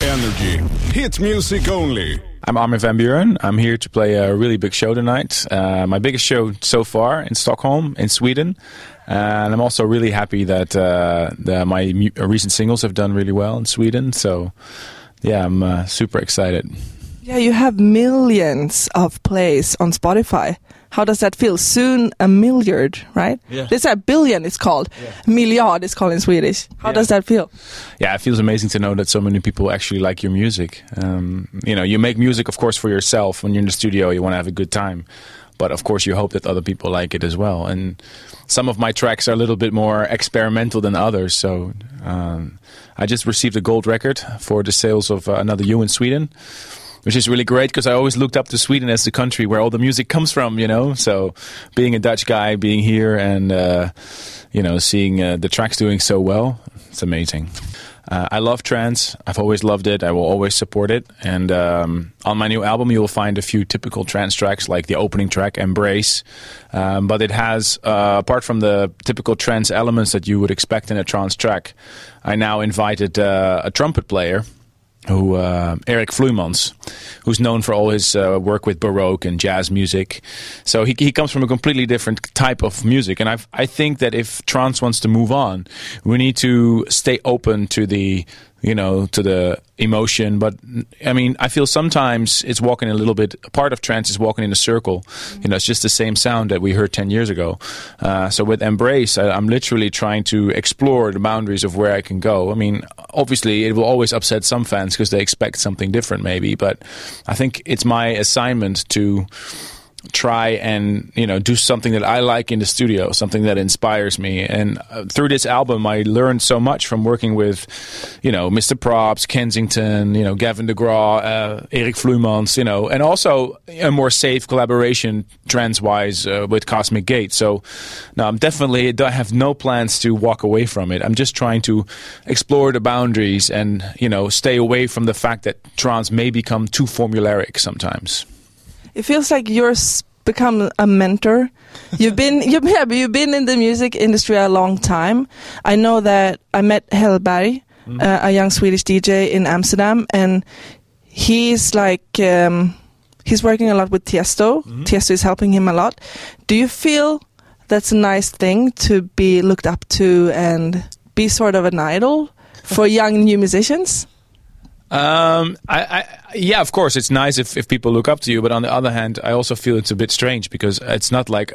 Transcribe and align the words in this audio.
Energy. 0.00 0.56
Hit 0.92 1.20
music 1.20 1.68
only. 1.68 2.20
I'm 2.44 2.56
Armin 2.56 2.80
van 2.80 2.96
Buuren. 2.96 3.36
I'm 3.42 3.58
here 3.58 3.76
to 3.76 3.90
play 3.90 4.14
a 4.14 4.34
really 4.34 4.56
big 4.56 4.72
show 4.72 4.94
tonight. 4.94 5.46
Uh, 5.50 5.86
my 5.86 5.98
biggest 5.98 6.24
show 6.24 6.52
so 6.62 6.84
far 6.84 7.20
in 7.20 7.34
Stockholm, 7.34 7.94
in 7.98 8.08
Sweden. 8.08 8.56
and 9.06 9.52
I'm 9.52 9.60
also 9.60 9.84
really 9.84 10.10
happy 10.10 10.44
that, 10.44 10.74
uh, 10.74 11.30
the, 11.38 11.66
my 11.66 11.92
recent 12.16 12.52
singles 12.52 12.82
have 12.82 12.94
done 12.94 13.12
really 13.12 13.32
well 13.32 13.58
in 13.58 13.66
Sweden. 13.66 14.12
So, 14.12 14.52
yeah, 15.20 15.44
I'm 15.44 15.62
uh, 15.62 15.84
super 15.84 16.18
excited. 16.18 16.70
Yeah, 17.22 17.36
you 17.36 17.52
have 17.52 17.78
millions 17.78 18.88
of 18.94 19.22
plays 19.22 19.76
on 19.80 19.92
Spotify. 19.92 20.56
How 20.92 21.04
does 21.04 21.20
that 21.20 21.36
feel? 21.36 21.56
Soon 21.56 22.10
a 22.18 22.26
milliard, 22.26 22.98
right? 23.14 23.38
Yeah. 23.48 23.66
This 23.70 23.84
a 23.84 23.94
billion 23.94 24.44
is 24.44 24.56
called. 24.56 24.88
milliard 25.26 25.84
is 25.84 25.94
called 25.94 26.12
in 26.12 26.20
Swedish. 26.20 26.66
How 26.78 26.88
Yeah. 26.88 26.94
does 26.94 27.08
that 27.08 27.24
feel? 27.24 27.50
yeah, 28.00 28.14
it 28.14 28.20
feels 28.20 28.38
amazing 28.40 28.70
to 28.70 28.78
know 28.80 28.94
that 28.96 29.08
so 29.08 29.20
many 29.20 29.38
people 29.40 29.70
actually 29.70 30.00
like 30.00 30.22
your 30.24 30.32
music. 30.32 30.82
Um, 30.96 31.46
you 31.64 31.76
know, 31.76 31.84
you 31.84 31.98
make 31.98 32.18
music, 32.18 32.48
of 32.48 32.56
course, 32.56 32.76
for 32.76 32.88
yourself. 32.88 33.42
When 33.44 33.54
you're 33.54 33.60
in 33.60 33.66
the 33.66 33.72
studio, 33.72 34.10
you 34.10 34.20
want 34.22 34.32
to 34.32 34.36
have 34.36 34.48
a 34.48 34.52
good 34.52 34.72
time, 34.72 35.04
but 35.58 35.70
of 35.70 35.84
course, 35.84 36.06
you 36.06 36.16
hope 36.16 36.32
that 36.32 36.44
other 36.46 36.62
people 36.62 36.90
like 36.90 37.14
it 37.14 37.22
as 37.22 37.36
well. 37.36 37.66
And 37.66 38.02
some 38.48 38.68
of 38.68 38.76
my 38.78 38.90
tracks 38.92 39.28
are 39.28 39.32
a 39.34 39.36
little 39.36 39.56
bit 39.56 39.72
more 39.72 40.04
experimental 40.10 40.80
than 40.80 40.96
others. 40.96 41.36
So 41.36 41.72
um, 42.04 42.58
I 42.98 43.06
just 43.06 43.26
received 43.26 43.56
a 43.56 43.60
gold 43.60 43.86
record 43.86 44.18
for 44.40 44.64
the 44.64 44.72
sales 44.72 45.08
of 45.10 45.28
uh, 45.28 45.34
Another 45.34 45.62
You 45.64 45.82
in 45.82 45.88
Sweden. 45.88 46.30
Which 47.02 47.16
is 47.16 47.28
really 47.28 47.44
great 47.44 47.70
because 47.70 47.86
I 47.86 47.92
always 47.92 48.16
looked 48.16 48.36
up 48.36 48.48
to 48.48 48.58
Sweden 48.58 48.90
as 48.90 49.04
the 49.04 49.10
country 49.10 49.46
where 49.46 49.60
all 49.60 49.70
the 49.70 49.78
music 49.78 50.08
comes 50.08 50.32
from, 50.32 50.58
you 50.58 50.68
know. 50.68 50.94
So, 50.94 51.34
being 51.74 51.94
a 51.94 51.98
Dutch 51.98 52.26
guy, 52.26 52.56
being 52.56 52.80
here, 52.80 53.16
and 53.16 53.50
uh, 53.50 53.90
you 54.52 54.62
know, 54.62 54.78
seeing 54.78 55.22
uh, 55.22 55.36
the 55.36 55.48
tracks 55.48 55.76
doing 55.76 55.98
so 55.98 56.20
well, 56.20 56.60
it's 56.90 57.02
amazing. 57.02 57.48
Uh, 58.10 58.26
I 58.32 58.40
love 58.40 58.62
trance. 58.64 59.14
I've 59.24 59.38
always 59.38 59.62
loved 59.62 59.86
it. 59.86 60.02
I 60.02 60.10
will 60.10 60.24
always 60.24 60.54
support 60.54 60.90
it. 60.90 61.06
And 61.22 61.52
um, 61.52 62.12
on 62.24 62.38
my 62.38 62.48
new 62.48 62.64
album, 62.64 62.90
you 62.90 63.00
will 63.00 63.08
find 63.08 63.38
a 63.38 63.42
few 63.42 63.64
typical 63.64 64.04
trance 64.04 64.34
tracks, 64.34 64.68
like 64.68 64.88
the 64.88 64.96
opening 64.96 65.28
track, 65.28 65.58
"Embrace." 65.58 66.24
Um, 66.72 67.06
but 67.06 67.22
it 67.22 67.30
has, 67.30 67.78
uh, 67.84 68.16
apart 68.18 68.42
from 68.42 68.60
the 68.60 68.90
typical 69.04 69.36
trance 69.36 69.70
elements 69.70 70.12
that 70.12 70.26
you 70.26 70.40
would 70.40 70.50
expect 70.50 70.90
in 70.90 70.96
a 70.96 71.04
trance 71.04 71.36
track, 71.36 71.74
I 72.24 72.34
now 72.34 72.60
invited 72.60 73.18
uh, 73.18 73.62
a 73.64 73.70
trumpet 73.70 74.08
player 74.08 74.44
who 75.08 75.34
uh, 75.34 75.76
Eric 75.86 76.10
Vloeimans, 76.10 76.74
who's 77.24 77.40
known 77.40 77.62
for 77.62 77.72
all 77.72 77.90
his 77.90 78.14
uh, 78.14 78.38
work 78.40 78.66
with 78.66 78.78
baroque 78.78 79.24
and 79.24 79.40
jazz 79.40 79.70
music. 79.70 80.20
So 80.64 80.84
he 80.84 80.94
he 80.98 81.10
comes 81.10 81.30
from 81.30 81.42
a 81.42 81.46
completely 81.46 81.86
different 81.86 82.34
type 82.34 82.62
of 82.62 82.84
music, 82.84 83.20
and 83.20 83.28
I 83.28 83.38
I 83.52 83.66
think 83.66 83.98
that 83.98 84.14
if 84.14 84.44
trance 84.46 84.82
wants 84.82 85.00
to 85.00 85.08
move 85.08 85.32
on, 85.32 85.66
we 86.04 86.18
need 86.18 86.36
to 86.38 86.84
stay 86.88 87.18
open 87.24 87.66
to 87.68 87.86
the 87.86 88.26
you 88.62 88.74
know 88.74 89.06
to 89.06 89.22
the 89.22 89.60
emotion. 89.78 90.38
But 90.38 90.54
I 91.04 91.12
mean, 91.12 91.36
I 91.38 91.48
feel 91.48 91.66
sometimes 91.66 92.42
it's 92.44 92.60
walking 92.60 92.90
a 92.90 92.94
little 92.94 93.14
bit. 93.14 93.34
Part 93.52 93.72
of 93.72 93.80
trance 93.80 94.10
is 94.10 94.18
walking 94.18 94.44
in 94.44 94.52
a 94.52 94.56
circle. 94.56 95.04
You 95.42 95.48
know, 95.48 95.56
it's 95.56 95.64
just 95.64 95.82
the 95.82 95.88
same 95.88 96.16
sound 96.16 96.50
that 96.50 96.60
we 96.60 96.72
heard 96.72 96.92
ten 96.92 97.10
years 97.10 97.30
ago. 97.30 97.58
Uh, 98.00 98.30
so 98.30 98.44
with 98.44 98.62
Embrace, 98.62 99.18
I, 99.18 99.30
I'm 99.30 99.48
literally 99.48 99.90
trying 99.90 100.24
to 100.24 100.50
explore 100.50 101.12
the 101.12 101.20
boundaries 101.20 101.64
of 101.64 101.76
where 101.76 101.92
I 101.92 102.02
can 102.02 102.20
go. 102.20 102.50
I 102.50 102.54
mean, 102.54 102.82
obviously, 103.14 103.64
it 103.64 103.72
will 103.72 103.84
always 103.84 104.12
upset 104.12 104.44
some 104.44 104.64
fans 104.64 104.94
because 104.94 105.10
they 105.10 105.20
expect 105.20 105.58
something 105.58 105.90
different, 105.90 106.22
maybe. 106.22 106.54
But 106.54 106.82
I 107.26 107.34
think 107.34 107.62
it's 107.64 107.84
my 107.84 108.08
assignment 108.08 108.88
to 108.90 109.26
try 110.12 110.50
and 110.50 111.12
you 111.14 111.26
know 111.26 111.38
do 111.38 111.54
something 111.54 111.92
that 111.92 112.02
I 112.02 112.20
like 112.20 112.50
in 112.50 112.58
the 112.58 112.66
studio, 112.66 113.12
something 113.12 113.42
that 113.42 113.58
inspires 113.58 114.18
me. 114.18 114.40
And 114.44 114.78
uh, 114.90 115.04
through 115.04 115.28
this 115.28 115.46
album, 115.46 115.86
I 115.86 116.02
learned 116.02 116.42
so 116.42 116.58
much 116.58 116.86
from 116.86 117.04
working 117.04 117.34
with, 117.34 117.66
you 118.22 118.32
know, 118.32 118.50
Mr. 118.50 118.74
Probz, 118.74 119.26
Kensington, 119.26 120.14
you 120.14 120.24
know, 120.24 120.34
Gavin 120.34 120.66
DeGraw, 120.66 121.22
uh, 121.22 121.66
Eric 121.72 121.96
Vloeimans, 121.96 122.56
you 122.56 122.64
know, 122.64 122.88
and 122.88 123.02
also 123.02 123.58
a 123.68 123.90
more 123.90 124.10
safe 124.10 124.46
collaboration 124.46 125.24
trance-wise 125.48 126.26
uh, 126.26 126.46
with 126.48 126.66
Cosmic 126.66 127.04
Gate. 127.06 127.32
So, 127.32 127.62
no, 128.16 128.26
I'm 128.26 128.36
definitely 128.36 128.94
I 129.00 129.10
have 129.10 129.32
no 129.32 129.54
plans 129.54 129.98
to 130.00 130.14
walk 130.14 130.42
away 130.42 130.66
from 130.66 130.92
it. 130.92 131.04
I'm 131.04 131.14
just 131.14 131.34
trying 131.36 131.62
to 131.62 131.86
explore 132.26 132.72
the 132.72 132.80
boundaries 132.80 133.50
and 133.50 133.84
you 133.98 134.08
know 134.08 134.28
stay 134.28 134.56
away 134.56 134.86
from 134.86 135.04
the 135.04 135.14
fact 135.14 135.44
that 135.44 135.62
trance 135.76 136.10
may 136.10 136.30
become 136.30 136.66
too 136.68 136.84
formulaic 136.84 137.58
sometimes. 137.58 138.26
It 138.94 139.02
feels 139.02 139.30
like 139.30 139.48
you're 139.48 139.74
become 140.24 140.70
a 140.78 140.86
mentor. 140.86 141.50
You've 141.98 142.16
been 142.16 142.42
you've, 142.50 142.64
yeah, 142.64 142.84
you've 142.88 143.12
been 143.12 143.34
in 143.34 143.46
the 143.46 143.56
music 143.56 143.96
industry 143.96 144.36
a 144.36 144.48
long 144.48 144.78
time. 144.78 145.26
I 145.64 145.76
know 145.76 146.00
that 146.00 146.40
I 146.54 146.62
met 146.62 146.88
Hellberg, 146.90 147.62
uh, 148.00 148.18
a 148.22 148.30
young 148.30 148.50
Swedish 148.50 148.84
DJ 148.84 149.30
in 149.30 149.46
Amsterdam, 149.46 150.06
and 150.12 150.44
he's 151.04 151.74
like 151.74 152.20
um, 152.20 152.74
he's 153.24 153.42
working 153.42 153.70
a 153.70 153.74
lot 153.74 153.90
with 153.90 154.04
Tiesto. 154.04 154.62
Tiesto 154.84 155.10
is 155.10 155.22
helping 155.22 155.52
him 155.52 155.68
a 155.68 155.72
lot. 155.72 156.00
Do 156.46 156.54
you 156.54 156.68
feel 156.68 157.20
that's 157.68 157.92
a 157.92 157.96
nice 157.96 158.30
thing 158.30 158.72
to 158.72 159.02
be 159.02 159.42
looked 159.42 159.66
up 159.66 159.84
to 159.88 160.30
and 160.34 160.84
be 161.14 161.28
sort 161.28 161.54
of 161.54 161.64
an 161.64 161.78
idol 161.78 162.30
for 162.64 162.86
young 162.86 163.24
new 163.24 163.38
musicians? 163.38 164.06
Um, 164.90 165.56
I, 165.68 165.84
I, 165.84 166.18
yeah, 166.34 166.60
of 166.60 166.72
course, 166.72 166.96
it's 166.96 167.10
nice 167.10 167.38
if, 167.38 167.56
if 167.56 167.68
people 167.68 167.92
look 167.92 168.08
up 168.08 168.20
to 168.20 168.32
you, 168.32 168.42
but 168.42 168.50
on 168.50 168.62
the 168.62 168.72
other 168.72 168.90
hand, 168.90 169.20
I 169.22 169.30
also 169.32 169.54
feel 169.54 169.76
it's 169.76 169.92
a 169.92 169.96
bit 169.96 170.10
strange 170.10 170.50
because 170.50 170.80
it's 170.82 171.12
not 171.12 171.28
like 171.30 171.54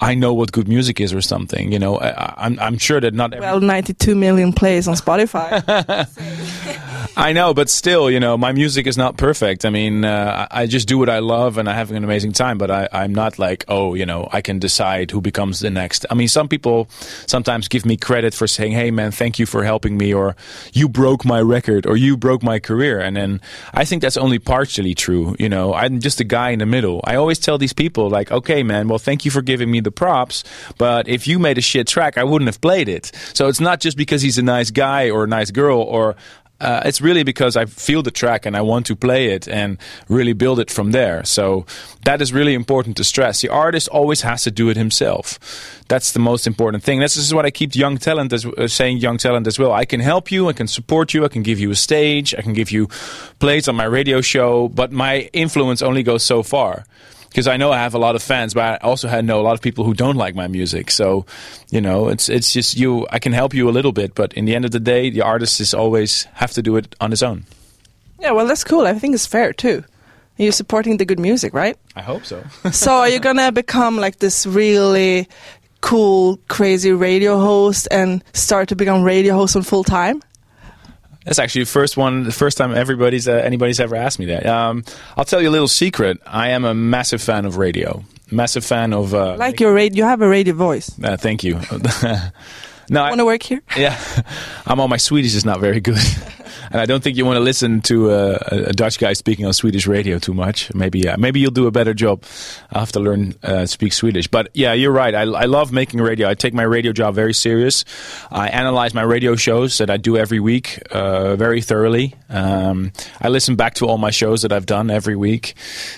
I 0.00 0.14
know 0.14 0.34
what 0.34 0.50
good 0.50 0.66
music 0.66 1.00
is 1.00 1.12
or 1.12 1.20
something. 1.20 1.70
You 1.70 1.78
know, 1.78 2.00
I, 2.00 2.34
I'm 2.36 2.58
I'm 2.58 2.78
sure 2.78 3.00
that 3.00 3.14
not 3.14 3.32
every, 3.34 3.46
Well, 3.46 3.60
92 3.60 4.16
million 4.16 4.52
plays 4.52 4.88
on 4.88 4.96
Spotify. 4.96 5.62
I 7.16 7.32
know, 7.32 7.54
but 7.54 7.68
still, 7.68 8.10
you 8.10 8.18
know, 8.18 8.36
my 8.36 8.52
music 8.52 8.86
is 8.86 8.96
not 8.96 9.16
perfect. 9.16 9.64
I 9.64 9.70
mean, 9.70 10.04
uh, 10.04 10.48
I 10.50 10.62
I 10.62 10.66
just 10.66 10.88
do 10.88 10.98
what 10.98 11.08
I 11.08 11.20
love 11.20 11.58
and 11.58 11.68
I'm 11.68 11.76
having 11.76 11.96
an 11.96 12.04
amazing 12.04 12.32
time, 12.32 12.58
but 12.58 12.70
I, 12.70 12.88
I'm 12.92 13.14
not 13.14 13.38
like, 13.38 13.64
oh, 13.68 13.94
you 13.94 14.06
know, 14.06 14.28
I 14.32 14.40
can 14.40 14.58
decide 14.58 15.10
who 15.12 15.20
becomes 15.20 15.60
the 15.60 15.70
next. 15.70 16.04
I 16.10 16.14
mean, 16.14 16.28
some 16.28 16.48
people 16.48 16.88
sometimes 17.26 17.68
give 17.68 17.84
me 17.86 17.96
credit 17.96 18.34
for 18.34 18.48
saying, 18.48 18.72
hey, 18.72 18.90
man, 18.90 19.12
thank 19.12 19.38
you 19.38 19.46
for 19.46 19.62
helping 19.62 19.96
me, 19.96 20.12
or 20.12 20.34
you 20.72 20.88
broke 20.88 21.24
my 21.24 21.40
record, 21.40 21.86
or 21.86 21.96
you 21.96 22.16
broke 22.16 22.42
my 22.42 22.58
career. 22.58 22.71
And 23.00 23.16
then 23.16 23.40
I 23.72 23.84
think 23.84 24.02
that's 24.02 24.16
only 24.16 24.38
partially 24.38 24.94
true. 24.94 25.36
You 25.38 25.48
know, 25.48 25.74
I'm 25.74 26.00
just 26.00 26.20
a 26.20 26.24
guy 26.24 26.50
in 26.50 26.58
the 26.58 26.66
middle. 26.66 27.00
I 27.04 27.16
always 27.16 27.38
tell 27.38 27.58
these 27.58 27.72
people, 27.72 28.08
like, 28.08 28.30
okay, 28.30 28.62
man, 28.62 28.88
well, 28.88 28.98
thank 28.98 29.24
you 29.24 29.30
for 29.30 29.42
giving 29.42 29.70
me 29.70 29.80
the 29.80 29.90
props, 29.90 30.44
but 30.78 31.08
if 31.08 31.26
you 31.26 31.38
made 31.38 31.58
a 31.58 31.62
shit 31.62 31.86
track, 31.86 32.18
I 32.18 32.24
wouldn't 32.24 32.48
have 32.48 32.60
played 32.60 32.88
it. 32.88 33.12
So 33.34 33.48
it's 33.48 33.60
not 33.60 33.80
just 33.80 33.96
because 33.96 34.22
he's 34.22 34.38
a 34.38 34.42
nice 34.42 34.70
guy 34.70 35.10
or 35.10 35.24
a 35.24 35.26
nice 35.28 35.50
girl 35.50 35.80
or 35.80 36.16
uh, 36.62 36.82
it's 36.84 37.00
really 37.00 37.24
because 37.24 37.56
I 37.56 37.64
feel 37.64 38.02
the 38.02 38.12
track 38.12 38.46
and 38.46 38.56
I 38.56 38.60
want 38.60 38.86
to 38.86 38.94
play 38.94 39.30
it 39.34 39.48
and 39.48 39.78
really 40.08 40.32
build 40.32 40.60
it 40.60 40.70
from 40.70 40.92
there. 40.92 41.24
So 41.24 41.66
that 42.04 42.22
is 42.22 42.32
really 42.32 42.54
important 42.54 42.96
to 42.98 43.04
stress. 43.04 43.40
The 43.40 43.48
artist 43.48 43.88
always 43.88 44.22
has 44.22 44.44
to 44.44 44.50
do 44.50 44.70
it 44.70 44.76
himself. 44.76 45.38
That's 45.88 46.12
the 46.12 46.20
most 46.20 46.46
important 46.46 46.84
thing. 46.84 47.00
This 47.00 47.16
is 47.16 47.34
what 47.34 47.44
I 47.44 47.50
keep 47.50 47.74
young 47.74 47.98
talent 47.98 48.32
as 48.32 48.46
uh, 48.46 48.68
saying. 48.68 48.98
Young 48.98 49.18
talent 49.18 49.46
as 49.46 49.58
well. 49.58 49.72
I 49.72 49.84
can 49.84 50.00
help 50.00 50.30
you. 50.30 50.48
I 50.48 50.52
can 50.52 50.68
support 50.68 51.12
you. 51.12 51.24
I 51.24 51.28
can 51.28 51.42
give 51.42 51.58
you 51.58 51.70
a 51.72 51.74
stage. 51.74 52.34
I 52.34 52.42
can 52.42 52.52
give 52.52 52.70
you 52.70 52.86
plays 53.40 53.66
on 53.66 53.74
my 53.74 53.84
radio 53.84 54.20
show. 54.20 54.68
But 54.68 54.92
my 54.92 55.30
influence 55.32 55.82
only 55.82 56.02
goes 56.04 56.22
so 56.22 56.42
far 56.42 56.84
because 57.32 57.48
I 57.48 57.56
know 57.56 57.72
I 57.72 57.78
have 57.78 57.94
a 57.94 57.98
lot 57.98 58.14
of 58.14 58.22
fans, 58.22 58.54
but 58.54 58.62
I 58.62 58.76
also 58.86 59.20
know 59.22 59.40
a 59.40 59.42
lot 59.42 59.54
of 59.54 59.60
people 59.60 59.84
who 59.84 59.94
don't 59.94 60.16
like 60.16 60.34
my 60.34 60.46
music. 60.46 60.90
So, 60.90 61.24
you 61.70 61.80
know, 61.80 62.08
it's 62.08 62.28
it's 62.28 62.52
just 62.52 62.76
you. 62.76 63.06
I 63.10 63.18
can 63.18 63.32
help 63.32 63.54
you 63.54 63.68
a 63.68 63.72
little 63.72 63.92
bit, 63.92 64.14
but 64.14 64.32
in 64.34 64.44
the 64.44 64.54
end 64.54 64.64
of 64.64 64.70
the 64.70 64.80
day, 64.80 65.10
the 65.10 65.22
artist 65.22 65.60
is 65.60 65.74
always 65.74 66.24
have 66.34 66.52
to 66.52 66.62
do 66.62 66.76
it 66.76 66.94
on 67.00 67.10
his 67.10 67.22
own. 67.22 67.44
yeah, 68.20 68.32
well, 68.32 68.46
that's 68.46 68.64
cool. 68.64 68.86
I 68.86 68.98
think 68.98 69.14
it's 69.14 69.26
fair 69.26 69.52
too. 69.52 69.84
You're 70.36 70.52
supporting 70.52 70.96
the 70.96 71.04
good 71.04 71.18
music, 71.18 71.52
right? 71.54 71.76
I 71.96 72.02
hope 72.02 72.24
so. 72.24 72.42
so 72.72 72.92
are 72.92 73.08
you 73.08 73.20
gonna 73.20 73.52
become 73.52 73.96
like 73.96 74.18
this 74.18 74.46
really 74.46 75.28
cool, 75.80 76.38
crazy 76.48 76.92
radio 76.92 77.38
host 77.38 77.88
and 77.90 78.22
start 78.32 78.68
to 78.68 78.76
become 78.76 79.02
radio 79.02 79.34
host 79.34 79.56
on 79.56 79.62
full 79.62 79.84
time? 79.84 80.22
That's 81.24 81.38
actually 81.38 81.64
the 81.64 81.70
first 81.70 81.96
one, 81.96 82.24
the 82.24 82.32
first 82.32 82.56
time 82.58 82.74
everybody's 82.74 83.28
uh, 83.28 83.32
anybody's 83.32 83.78
ever 83.80 83.94
asked 83.96 84.18
me 84.18 84.26
that. 84.26 84.44
Um, 84.46 84.84
I'll 85.16 85.24
tell 85.24 85.40
you 85.40 85.48
a 85.48 85.54
little 85.54 85.68
secret. 85.68 86.18
I 86.26 86.48
am 86.50 86.64
a 86.64 86.74
massive 86.74 87.22
fan 87.22 87.44
of 87.44 87.56
radio. 87.58 88.02
Massive 88.30 88.64
fan 88.64 88.92
of. 88.92 89.12
Uh, 89.14 89.36
Like 89.36 89.60
your 89.60 89.72
radio, 89.74 89.98
you 89.98 90.04
have 90.08 90.22
a 90.22 90.28
radio 90.28 90.54
voice. 90.54 90.90
uh, 91.02 91.16
thank 91.16 91.44
you. 91.44 91.54
no, 92.90 93.02
I, 93.04 93.08
Want 93.10 93.18
to 93.20 93.24
work 93.24 93.42
here? 93.42 93.60
yeah, 93.76 93.98
I'm 94.66 94.80
on 94.80 94.88
my 94.90 94.96
Swedish 94.96 95.34
is 95.34 95.44
not 95.44 95.60
very 95.60 95.80
good. 95.80 95.98
and 96.70 96.80
I 96.80 96.86
don't 96.86 97.02
think 97.02 97.16
you 97.16 97.24
want 97.24 97.36
to 97.36 97.40
listen 97.40 97.80
to 97.82 98.10
a, 98.10 98.34
a 98.68 98.72
Dutch 98.72 98.98
guy 98.98 99.12
speaking 99.12 99.46
on 99.46 99.52
Swedish 99.52 99.86
radio 99.86 100.18
too 100.18 100.34
much. 100.34 100.72
Maybe 100.74 101.08
uh, 101.08 101.16
maybe 101.16 101.40
you'll 101.40 101.50
do 101.50 101.66
a 101.66 101.70
better 101.70 101.94
job. 101.94 102.24
I 102.70 102.80
have 102.80 102.92
to 102.92 103.00
learn 103.00 103.34
uh, 103.42 103.66
speak 103.66 103.92
Swedish. 103.92 104.26
But 104.28 104.48
yeah, 104.54 104.72
you're 104.72 104.92
right. 104.92 105.14
I, 105.14 105.22
I 105.22 105.44
love 105.44 105.72
making 105.72 106.00
radio. 106.00 106.28
I 106.28 106.34
take 106.34 106.54
my 106.54 106.62
radio 106.62 106.92
job 106.92 107.14
very 107.14 107.34
serious. 107.34 107.84
I 108.30 108.48
analyze 108.48 108.94
my 108.94 109.02
radio 109.02 109.36
shows 109.36 109.78
that 109.78 109.90
I 109.90 109.96
do 109.96 110.16
every 110.16 110.40
week 110.40 110.80
uh, 110.90 111.36
very 111.36 111.60
thoroughly. 111.60 112.14
Um, 112.28 112.92
I 113.20 113.28
listen 113.28 113.56
back 113.56 113.74
to 113.74 113.86
all 113.86 113.98
my 113.98 114.10
shows 114.10 114.42
that 114.42 114.52
I've 114.52 114.66
done 114.66 114.90
every 114.90 115.16
week, 115.16 115.54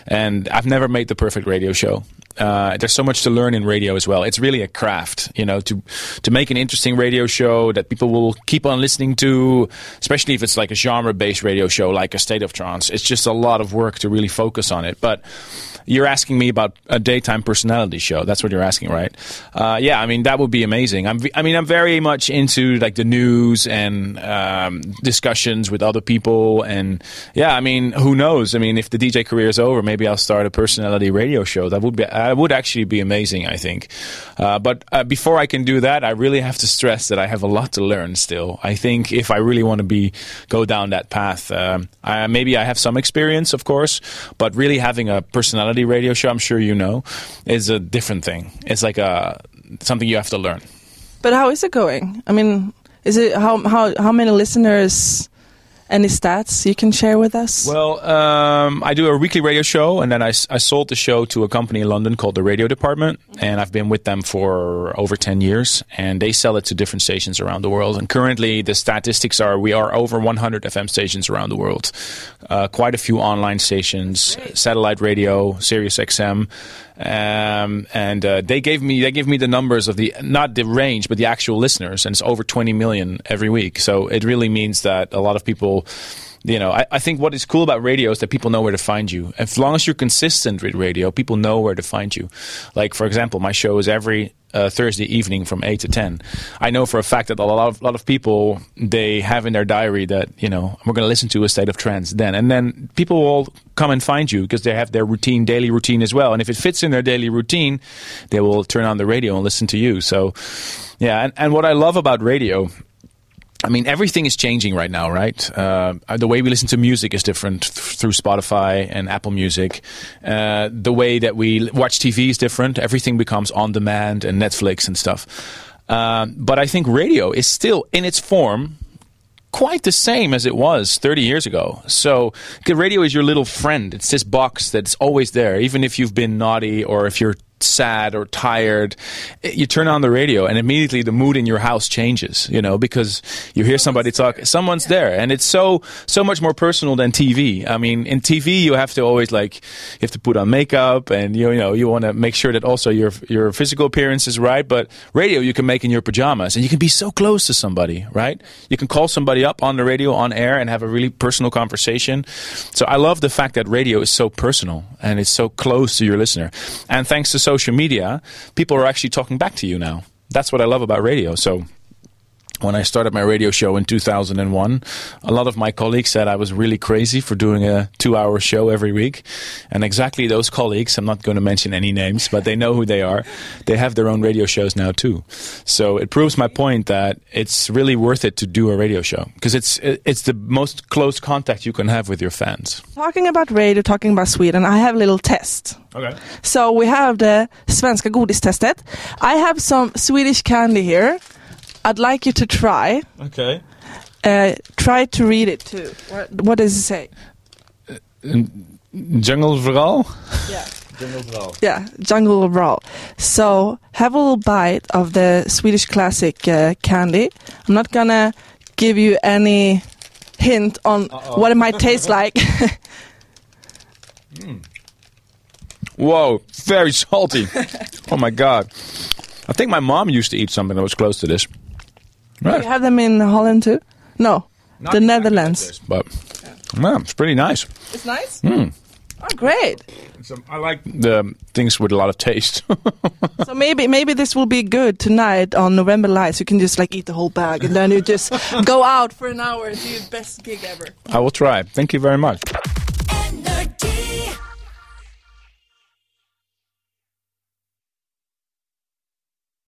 and 0.06 0.48
I've 0.48 0.66
never 0.66 0.88
made 0.88 1.08
the 1.08 1.14
perfect 1.14 1.46
radio 1.46 1.72
show. 1.72 2.04
Uh, 2.36 2.76
there's 2.78 2.92
so 2.92 3.04
much 3.04 3.22
to 3.22 3.30
learn 3.30 3.54
in 3.54 3.64
radio 3.64 3.94
as 3.94 4.08
well. 4.08 4.24
It's 4.24 4.38
really 4.38 4.62
a 4.62 4.68
craft, 4.68 5.30
you 5.36 5.44
know, 5.44 5.60
to 5.60 5.82
to 6.22 6.30
make 6.30 6.50
an 6.50 6.56
interesting 6.56 6.96
radio 6.96 7.26
show 7.26 7.72
that 7.72 7.88
people 7.88 8.10
will 8.10 8.34
keep 8.46 8.66
on 8.66 8.80
listening 8.80 9.14
to, 9.16 9.68
especially 10.00 10.34
if 10.34 10.42
it's 10.44 10.56
like 10.56 10.70
a 10.70 10.76
genre-based 10.76 11.42
radio 11.42 11.66
show, 11.66 11.90
like 11.90 12.14
a 12.14 12.18
State 12.18 12.42
of 12.42 12.52
Trance. 12.52 12.90
It's 12.90 13.02
just 13.02 13.26
a 13.26 13.32
lot 13.32 13.60
of 13.60 13.74
work 13.74 13.98
to 14.00 14.08
really 14.08 14.28
focus 14.28 14.70
on 14.70 14.84
it. 14.84 15.00
But 15.00 15.24
you're 15.86 16.06
asking 16.06 16.38
me 16.38 16.48
about 16.48 16.76
a 16.86 16.98
daytime 16.98 17.42
personality 17.42 17.98
show. 17.98 18.24
That's 18.24 18.42
what 18.42 18.52
you're 18.52 18.62
asking, 18.62 18.90
right? 18.90 19.14
Uh, 19.52 19.78
yeah, 19.80 20.00
I 20.00 20.06
mean 20.06 20.22
that 20.24 20.38
would 20.38 20.50
be 20.50 20.62
amazing. 20.62 21.06
I'm, 21.06 21.20
I 21.34 21.42
mean, 21.42 21.56
I'm 21.56 21.66
very 21.66 22.00
much 22.00 22.30
into 22.30 22.76
like 22.76 22.94
the 22.94 23.04
news 23.04 23.66
and 23.66 24.18
um, 24.18 24.80
discussions 25.02 25.70
with 25.70 25.82
other 25.82 26.00
people, 26.00 26.62
and 26.62 27.02
yeah, 27.34 27.54
I 27.54 27.60
mean, 27.60 27.92
who 27.92 28.14
knows? 28.14 28.54
I 28.54 28.58
mean, 28.58 28.78
if 28.78 28.90
the 28.90 28.98
DJ 28.98 29.26
career 29.26 29.48
is 29.48 29.58
over, 29.58 29.82
maybe 29.82 30.06
I'll 30.06 30.16
start 30.16 30.46
a 30.46 30.50
personality 30.50 31.10
radio 31.10 31.44
show. 31.44 31.68
That 31.68 31.82
would 31.82 31.96
be, 31.96 32.04
that 32.04 32.36
would 32.36 32.52
actually 32.52 32.84
be 32.84 33.00
amazing. 33.00 33.46
I 33.46 33.56
think. 33.56 33.88
Uh, 34.38 34.58
but 34.58 34.84
uh, 34.92 35.04
before 35.04 35.38
I 35.38 35.46
can 35.46 35.64
do 35.64 35.80
that, 35.80 36.04
I 36.04 36.10
really 36.10 36.40
have 36.40 36.58
to 36.58 36.66
stress 36.66 37.08
that 37.08 37.18
I 37.18 37.26
have 37.26 37.42
a 37.42 37.46
lot 37.46 37.72
to 37.72 37.84
learn 37.84 38.16
still. 38.16 38.60
I 38.62 38.74
think 38.74 39.12
if 39.12 39.30
I 39.30 39.36
really 39.36 39.62
want 39.62 39.78
to 39.78 39.84
be 39.84 40.12
go 40.48 40.64
down 40.64 40.90
that 40.90 41.10
path, 41.10 41.50
um, 41.50 41.88
I, 42.02 42.26
maybe 42.26 42.56
I 42.56 42.64
have 42.64 42.78
some 42.78 42.96
experience, 42.96 43.52
of 43.52 43.64
course, 43.64 44.00
but 44.38 44.54
really 44.56 44.78
having 44.78 45.08
a 45.08 45.22
personality 45.22 45.84
radio 45.84 46.14
show, 46.14 46.30
I'm 46.30 46.38
sure 46.38 46.58
you 46.58 46.74
know, 46.74 47.04
is 47.46 47.68
a 47.68 47.78
different 47.78 48.24
thing. 48.24 48.50
It's 48.66 48.82
like 48.82 48.98
a 48.98 49.40
something 49.80 50.08
you 50.08 50.16
have 50.16 50.30
to 50.30 50.38
learn. 50.38 50.60
But 51.22 51.32
how 51.32 51.50
is 51.50 51.64
it 51.64 51.72
going? 51.72 52.22
I 52.26 52.32
mean, 52.32 52.72
is 53.04 53.16
it 53.16 53.34
how 53.36 53.58
how 53.68 53.94
how 53.98 54.12
many 54.12 54.30
listeners? 54.30 55.28
Any 55.90 56.08
stats 56.08 56.64
you 56.64 56.74
can 56.74 56.92
share 56.92 57.18
with 57.18 57.34
us? 57.34 57.66
Well, 57.66 58.00
um, 58.00 58.82
I 58.82 58.94
do 58.94 59.06
a 59.08 59.18
weekly 59.18 59.42
radio 59.42 59.60
show, 59.60 60.00
and 60.00 60.10
then 60.10 60.22
I, 60.22 60.28
I 60.48 60.58
sold 60.58 60.88
the 60.88 60.96
show 60.96 61.26
to 61.26 61.44
a 61.44 61.48
company 61.48 61.80
in 61.80 61.88
London 61.88 62.16
called 62.16 62.36
the 62.36 62.42
Radio 62.42 62.66
Department, 62.66 63.20
and 63.38 63.60
I've 63.60 63.70
been 63.70 63.90
with 63.90 64.04
them 64.04 64.22
for 64.22 64.98
over 64.98 65.14
10 65.14 65.42
years, 65.42 65.84
and 65.98 66.22
they 66.22 66.32
sell 66.32 66.56
it 66.56 66.64
to 66.66 66.74
different 66.74 67.02
stations 67.02 67.38
around 67.38 67.62
the 67.62 67.70
world. 67.70 67.98
And 67.98 68.08
currently, 68.08 68.62
the 68.62 68.74
statistics 68.74 69.40
are 69.40 69.58
we 69.58 69.74
are 69.74 69.94
over 69.94 70.18
100 70.18 70.62
FM 70.62 70.88
stations 70.88 71.28
around 71.28 71.50
the 71.50 71.56
world, 71.56 71.92
uh, 72.48 72.68
quite 72.68 72.94
a 72.94 72.98
few 72.98 73.18
online 73.18 73.58
stations, 73.58 74.38
satellite 74.54 75.02
radio, 75.02 75.58
Sirius 75.58 75.98
XM, 75.98 76.48
um, 76.96 77.86
and 77.92 78.24
uh, 78.24 78.40
they 78.40 78.60
gave 78.60 78.80
me 78.80 79.00
they 79.00 79.10
give 79.10 79.26
me 79.26 79.36
the 79.36 79.48
numbers 79.48 79.88
of 79.88 79.96
the 79.96 80.14
not 80.22 80.54
the 80.54 80.62
range 80.62 81.08
but 81.08 81.18
the 81.18 81.26
actual 81.26 81.58
listeners, 81.58 82.06
and 82.06 82.14
it's 82.14 82.22
over 82.22 82.44
20 82.44 82.72
million 82.72 83.18
every 83.26 83.50
week. 83.50 83.80
So 83.80 84.06
it 84.06 84.22
really 84.22 84.48
means 84.48 84.82
that 84.82 85.12
a 85.12 85.20
lot 85.20 85.34
of 85.34 85.44
people 85.44 85.73
you 86.44 86.58
know, 86.58 86.72
I, 86.72 86.84
I, 86.92 86.98
think 86.98 87.20
what 87.20 87.32
is 87.32 87.46
cool 87.46 87.62
about 87.62 87.82
radio 87.82 88.10
is 88.10 88.18
that 88.18 88.28
people 88.28 88.50
know 88.50 88.60
where 88.60 88.70
to 88.70 88.78
find 88.78 89.10
you. 89.10 89.32
As 89.38 89.56
long 89.56 89.74
as 89.74 89.86
you're 89.86 89.94
consistent 89.94 90.62
with 90.62 90.74
radio, 90.74 91.10
people 91.10 91.36
know 91.36 91.58
where 91.58 91.74
to 91.74 91.82
find 91.82 92.14
you. 92.14 92.28
Like, 92.74 92.92
for 92.92 93.06
example, 93.06 93.40
my 93.40 93.52
show 93.52 93.78
is 93.78 93.88
every 93.88 94.34
uh, 94.52 94.68
Thursday 94.68 95.06
evening 95.06 95.46
from 95.46 95.64
8 95.64 95.80
to 95.80 95.88
10. 95.88 96.20
I 96.60 96.68
know 96.70 96.84
for 96.84 96.98
a 96.98 97.02
fact 97.02 97.28
that 97.28 97.38
a 97.38 97.44
lot 97.44 97.68
of, 97.68 97.80
lot 97.80 97.94
of 97.94 98.04
people, 98.04 98.60
they 98.76 99.22
have 99.22 99.46
in 99.46 99.54
their 99.54 99.64
diary 99.64 100.04
that, 100.06 100.28
you 100.36 100.50
know, 100.50 100.78
we're 100.84 100.92
going 100.92 101.04
to 101.04 101.08
listen 101.08 101.30
to 101.30 101.44
a 101.44 101.48
state 101.48 101.70
of 101.70 101.78
trance 101.78 102.10
then. 102.10 102.34
And 102.34 102.50
then 102.50 102.90
people 102.94 103.22
will 103.22 103.48
come 103.74 103.90
and 103.90 104.02
find 104.02 104.30
you 104.30 104.42
because 104.42 104.62
they 104.62 104.74
have 104.74 104.92
their 104.92 105.06
routine, 105.06 105.46
daily 105.46 105.70
routine 105.70 106.02
as 106.02 106.12
well. 106.12 106.34
And 106.34 106.42
if 106.42 106.50
it 106.50 106.58
fits 106.58 106.82
in 106.82 106.90
their 106.90 107.02
daily 107.02 107.30
routine, 107.30 107.80
they 108.28 108.40
will 108.40 108.64
turn 108.64 108.84
on 108.84 108.98
the 108.98 109.06
radio 109.06 109.34
and 109.34 109.44
listen 109.44 109.66
to 109.68 109.78
you. 109.78 110.02
So, 110.02 110.34
yeah. 110.98 111.24
And, 111.24 111.32
and 111.38 111.54
what 111.54 111.64
I 111.64 111.72
love 111.72 111.96
about 111.96 112.22
radio 112.22 112.68
I 113.64 113.70
mean, 113.70 113.86
everything 113.86 114.26
is 114.26 114.36
changing 114.36 114.74
right 114.74 114.90
now, 114.90 115.10
right? 115.10 115.50
Uh, 115.56 115.94
the 116.16 116.28
way 116.28 116.42
we 116.42 116.50
listen 116.50 116.68
to 116.68 116.76
music 116.76 117.14
is 117.14 117.22
different 117.22 117.62
th- 117.62 117.96
through 117.96 118.10
Spotify 118.10 118.86
and 118.90 119.08
Apple 119.08 119.30
Music. 119.32 119.80
Uh, 120.22 120.68
the 120.70 120.92
way 120.92 121.18
that 121.18 121.34
we 121.34 121.70
watch 121.70 121.98
TV 121.98 122.28
is 122.28 122.36
different. 122.36 122.78
Everything 122.78 123.16
becomes 123.16 123.50
on 123.50 123.72
demand 123.72 124.24
and 124.24 124.40
Netflix 124.40 124.86
and 124.86 124.98
stuff. 124.98 125.26
Uh, 125.88 126.26
but 126.36 126.58
I 126.58 126.66
think 126.66 126.86
radio 126.86 127.30
is 127.30 127.46
still 127.46 127.86
in 127.90 128.04
its 128.04 128.18
form 128.20 128.76
quite 129.50 129.84
the 129.84 129.92
same 129.92 130.34
as 130.34 130.44
it 130.44 130.56
was 130.56 130.98
30 130.98 131.22
years 131.22 131.46
ago. 131.46 131.80
So, 131.86 132.32
radio 132.68 133.02
is 133.02 133.14
your 133.14 133.22
little 133.22 133.44
friend. 133.44 133.94
It's 133.94 134.10
this 134.10 134.24
box 134.24 134.70
that's 134.70 134.94
always 134.96 135.30
there, 135.30 135.58
even 135.60 135.84
if 135.84 135.98
you've 135.98 136.14
been 136.14 136.36
naughty 136.36 136.84
or 136.84 137.06
if 137.06 137.20
you're 137.20 137.36
sad 137.64 138.14
or 138.14 138.26
tired, 138.26 138.96
you 139.42 139.66
turn 139.66 139.88
on 139.88 140.00
the 140.00 140.10
radio 140.10 140.46
and 140.46 140.58
immediately 140.58 141.02
the 141.02 141.12
mood 141.12 141.36
in 141.36 141.46
your 141.46 141.58
house 141.58 141.88
changes, 141.88 142.48
you 142.50 142.60
know, 142.62 142.78
because 142.78 143.22
you 143.54 143.64
hear 143.64 143.78
somebody 143.78 144.10
talk, 144.10 144.44
someone's 144.44 144.86
there. 144.86 145.18
And 145.18 145.32
it's 145.32 145.44
so, 145.44 145.82
so 146.06 146.22
much 146.22 146.40
more 146.42 146.54
personal 146.54 146.96
than 146.96 147.12
TV. 147.12 147.68
I 147.68 147.78
mean, 147.78 148.06
in 148.06 148.20
TV, 148.20 148.62
you 148.62 148.74
have 148.74 148.92
to 148.94 149.02
always 149.02 149.32
like, 149.32 149.56
you 149.56 149.98
have 150.02 150.10
to 150.12 150.18
put 150.18 150.36
on 150.36 150.50
makeup 150.50 151.10
and 151.10 151.36
you, 151.36 151.50
you 151.50 151.58
know, 151.58 151.72
you 151.72 151.88
want 151.88 152.02
to 152.02 152.12
make 152.12 152.34
sure 152.34 152.52
that 152.52 152.64
also 152.64 152.90
your, 152.90 153.12
your 153.28 153.52
physical 153.52 153.86
appearance 153.86 154.26
is 154.26 154.38
right. 154.38 154.66
But 154.66 154.90
radio, 155.12 155.40
you 155.40 155.52
can 155.52 155.66
make 155.66 155.84
in 155.84 155.90
your 155.90 156.02
pajamas 156.02 156.56
and 156.56 156.62
you 156.62 156.68
can 156.68 156.78
be 156.78 156.88
so 156.88 157.10
close 157.10 157.46
to 157.46 157.54
somebody, 157.54 158.06
right? 158.12 158.40
You 158.68 158.76
can 158.76 158.88
call 158.88 159.08
somebody 159.08 159.44
up 159.44 159.62
on 159.62 159.76
the 159.76 159.84
radio 159.84 160.12
on 160.12 160.32
air 160.32 160.58
and 160.58 160.68
have 160.70 160.82
a 160.82 160.88
really 160.88 161.10
personal 161.10 161.50
conversation. 161.50 162.24
So 162.28 162.84
I 162.86 162.96
love 162.96 163.20
the 163.20 163.30
fact 163.30 163.54
that 163.54 163.68
radio 163.68 164.00
is 164.00 164.10
so 164.10 164.28
personal 164.30 164.84
and 165.02 165.20
it's 165.20 165.30
so 165.30 165.48
close 165.48 165.98
to 165.98 166.04
your 166.04 166.16
listener. 166.16 166.50
And 166.88 167.06
thanks 167.06 167.32
to 167.32 167.38
social 167.38 167.53
media, 167.72 168.22
people 168.54 168.76
are 168.76 168.86
actually 168.86 169.10
talking 169.10 169.38
back 169.38 169.54
to 169.56 169.66
you 169.66 169.78
now. 169.78 170.02
That's 170.30 170.50
what 170.52 170.60
I 170.60 170.64
love 170.64 170.82
about 170.82 171.02
radio. 171.02 171.34
So 171.34 171.64
when 172.60 172.74
I 172.74 172.82
started 172.82 173.12
my 173.12 173.20
radio 173.20 173.50
show 173.50 173.76
in 173.76 173.84
2001, 173.84 174.82
a 175.22 175.32
lot 175.32 175.46
of 175.46 175.56
my 175.56 175.72
colleagues 175.72 176.10
said 176.10 176.28
I 176.28 176.36
was 176.36 176.52
really 176.52 176.78
crazy 176.78 177.20
for 177.20 177.34
doing 177.34 177.64
a 177.64 177.90
two 177.98 178.16
hour 178.16 178.38
show 178.40 178.68
every 178.68 178.92
week. 178.92 179.22
And 179.70 179.84
exactly 179.84 180.26
those 180.28 180.50
colleagues, 180.50 180.96
I'm 180.96 181.04
not 181.04 181.22
going 181.22 181.34
to 181.34 181.40
mention 181.40 181.74
any 181.74 181.92
names, 181.92 182.28
but 182.28 182.44
they 182.44 182.56
know 182.56 182.74
who 182.74 182.86
they 182.86 183.02
are. 183.02 183.24
They 183.66 183.76
have 183.76 183.94
their 183.94 184.08
own 184.08 184.22
radio 184.22 184.46
shows 184.46 184.76
now 184.76 184.92
too. 184.92 185.24
So 185.64 185.98
it 185.98 186.10
proves 186.10 186.38
my 186.38 186.48
point 186.48 186.86
that 186.86 187.18
it's 187.32 187.68
really 187.70 187.96
worth 187.96 188.24
it 188.24 188.36
to 188.36 188.46
do 188.46 188.70
a 188.70 188.76
radio 188.76 189.02
show 189.02 189.30
because 189.34 189.54
it's, 189.54 189.78
it's 189.82 190.22
the 190.22 190.34
most 190.34 190.88
close 190.90 191.20
contact 191.20 191.66
you 191.66 191.72
can 191.72 191.88
have 191.88 192.08
with 192.08 192.22
your 192.22 192.30
fans. 192.30 192.82
Talking 192.94 193.26
about 193.26 193.50
radio, 193.50 193.82
talking 193.82 194.12
about 194.12 194.28
Sweden, 194.28 194.64
I 194.64 194.78
have 194.78 194.94
a 194.94 194.98
little 194.98 195.18
test. 195.18 195.78
Okay. 195.94 196.16
So 196.42 196.72
we 196.72 196.86
have 196.86 197.18
the 197.18 197.48
svenska 197.66 198.10
godistestet. 198.10 198.78
I 199.20 199.34
have 199.34 199.60
some 199.60 199.92
Swedish 199.94 200.42
candy 200.42 200.82
here. 200.82 201.18
I'd 201.84 201.98
like 201.98 202.26
you 202.26 202.32
to 202.32 202.46
try. 202.46 203.02
Okay. 203.20 203.60
Uh, 204.22 204.54
try 204.76 205.04
to 205.06 205.26
read 205.26 205.48
it 205.48 205.60
too. 205.60 205.92
What, 206.08 206.32
what 206.32 206.58
does 206.58 206.76
it 206.76 206.82
say? 206.82 207.08
Jungle 209.20 209.58
Verhaal? 209.58 210.06
Yeah. 210.50 210.64
Jungle 210.98 211.22
Verhaal. 211.22 211.58
Yeah, 211.62 211.86
Jungle 212.00 212.48
Brawl. 212.48 212.82
So 213.18 213.78
have 213.92 214.14
a 214.14 214.18
little 214.18 214.36
bite 214.36 214.86
of 214.92 215.12
the 215.12 215.44
Swedish 215.48 215.86
classic 215.86 216.46
uh, 216.48 216.74
candy. 216.82 217.30
I'm 217.68 217.74
not 217.74 217.90
gonna 217.90 218.32
give 218.76 218.96
you 218.96 219.18
any 219.22 219.82
hint 220.38 220.78
on 220.84 221.10
Uh-oh. 221.10 221.38
what 221.40 221.50
it 221.52 221.56
might 221.56 221.78
taste 221.78 222.08
like. 222.20 222.34
mm. 224.34 224.64
Whoa, 225.96 226.42
very 226.64 226.92
salty. 226.92 227.46
oh 228.10 228.16
my 228.16 228.30
god. 228.30 228.66
I 229.48 229.52
think 229.52 229.70
my 229.70 229.80
mom 229.80 230.08
used 230.08 230.30
to 230.30 230.36
eat 230.38 230.50
something 230.50 230.76
that 230.76 230.82
was 230.82 230.94
close 230.94 231.18
to 231.20 231.26
this. 231.26 231.46
Right. 232.42 232.62
You 232.62 232.68
have 232.68 232.82
them 232.82 232.98
in 232.98 233.20
Holland 233.20 233.62
too? 233.62 233.80
No, 234.18 234.46
Not 234.80 234.92
the 234.92 235.00
Netherlands. 235.00 235.66
This, 235.66 235.78
but 235.78 236.06
yeah, 236.76 236.98
it's 237.00 237.14
pretty 237.14 237.34
nice. 237.34 237.64
It's 237.92 238.04
nice. 238.04 238.40
Mm. 238.42 238.72
Oh, 239.22 239.36
great! 239.36 239.82
So 240.22 240.36
I 240.50 240.58
like 240.58 240.80
the 240.84 241.34
things 241.54 241.80
with 241.80 241.92
a 241.92 241.96
lot 241.96 242.08
of 242.10 242.18
taste. 242.18 242.62
so 243.44 243.54
maybe 243.54 243.86
maybe 243.86 244.12
this 244.14 244.34
will 244.36 244.46
be 244.46 244.62
good 244.62 244.98
tonight 244.98 245.54
on 245.54 245.76
November 245.76 246.08
Lights. 246.08 246.40
You 246.40 246.46
can 246.46 246.58
just 246.58 246.78
like 246.78 246.94
eat 246.94 247.06
the 247.06 247.12
whole 247.14 247.30
bag 247.30 247.64
and 247.64 247.74
then 247.74 247.90
you 247.90 248.02
just 248.02 248.32
go 248.64 248.82
out 248.84 249.12
for 249.12 249.28
an 249.28 249.40
hour 249.40 249.68
and 249.68 249.80
do 249.80 249.88
your 249.88 250.02
best 250.10 250.42
gig 250.42 250.62
ever. 250.64 250.86
I 251.10 251.20
will 251.20 251.30
try. 251.30 251.62
Thank 251.62 251.92
you 251.92 252.00
very 252.00 252.18
much. 252.18 252.42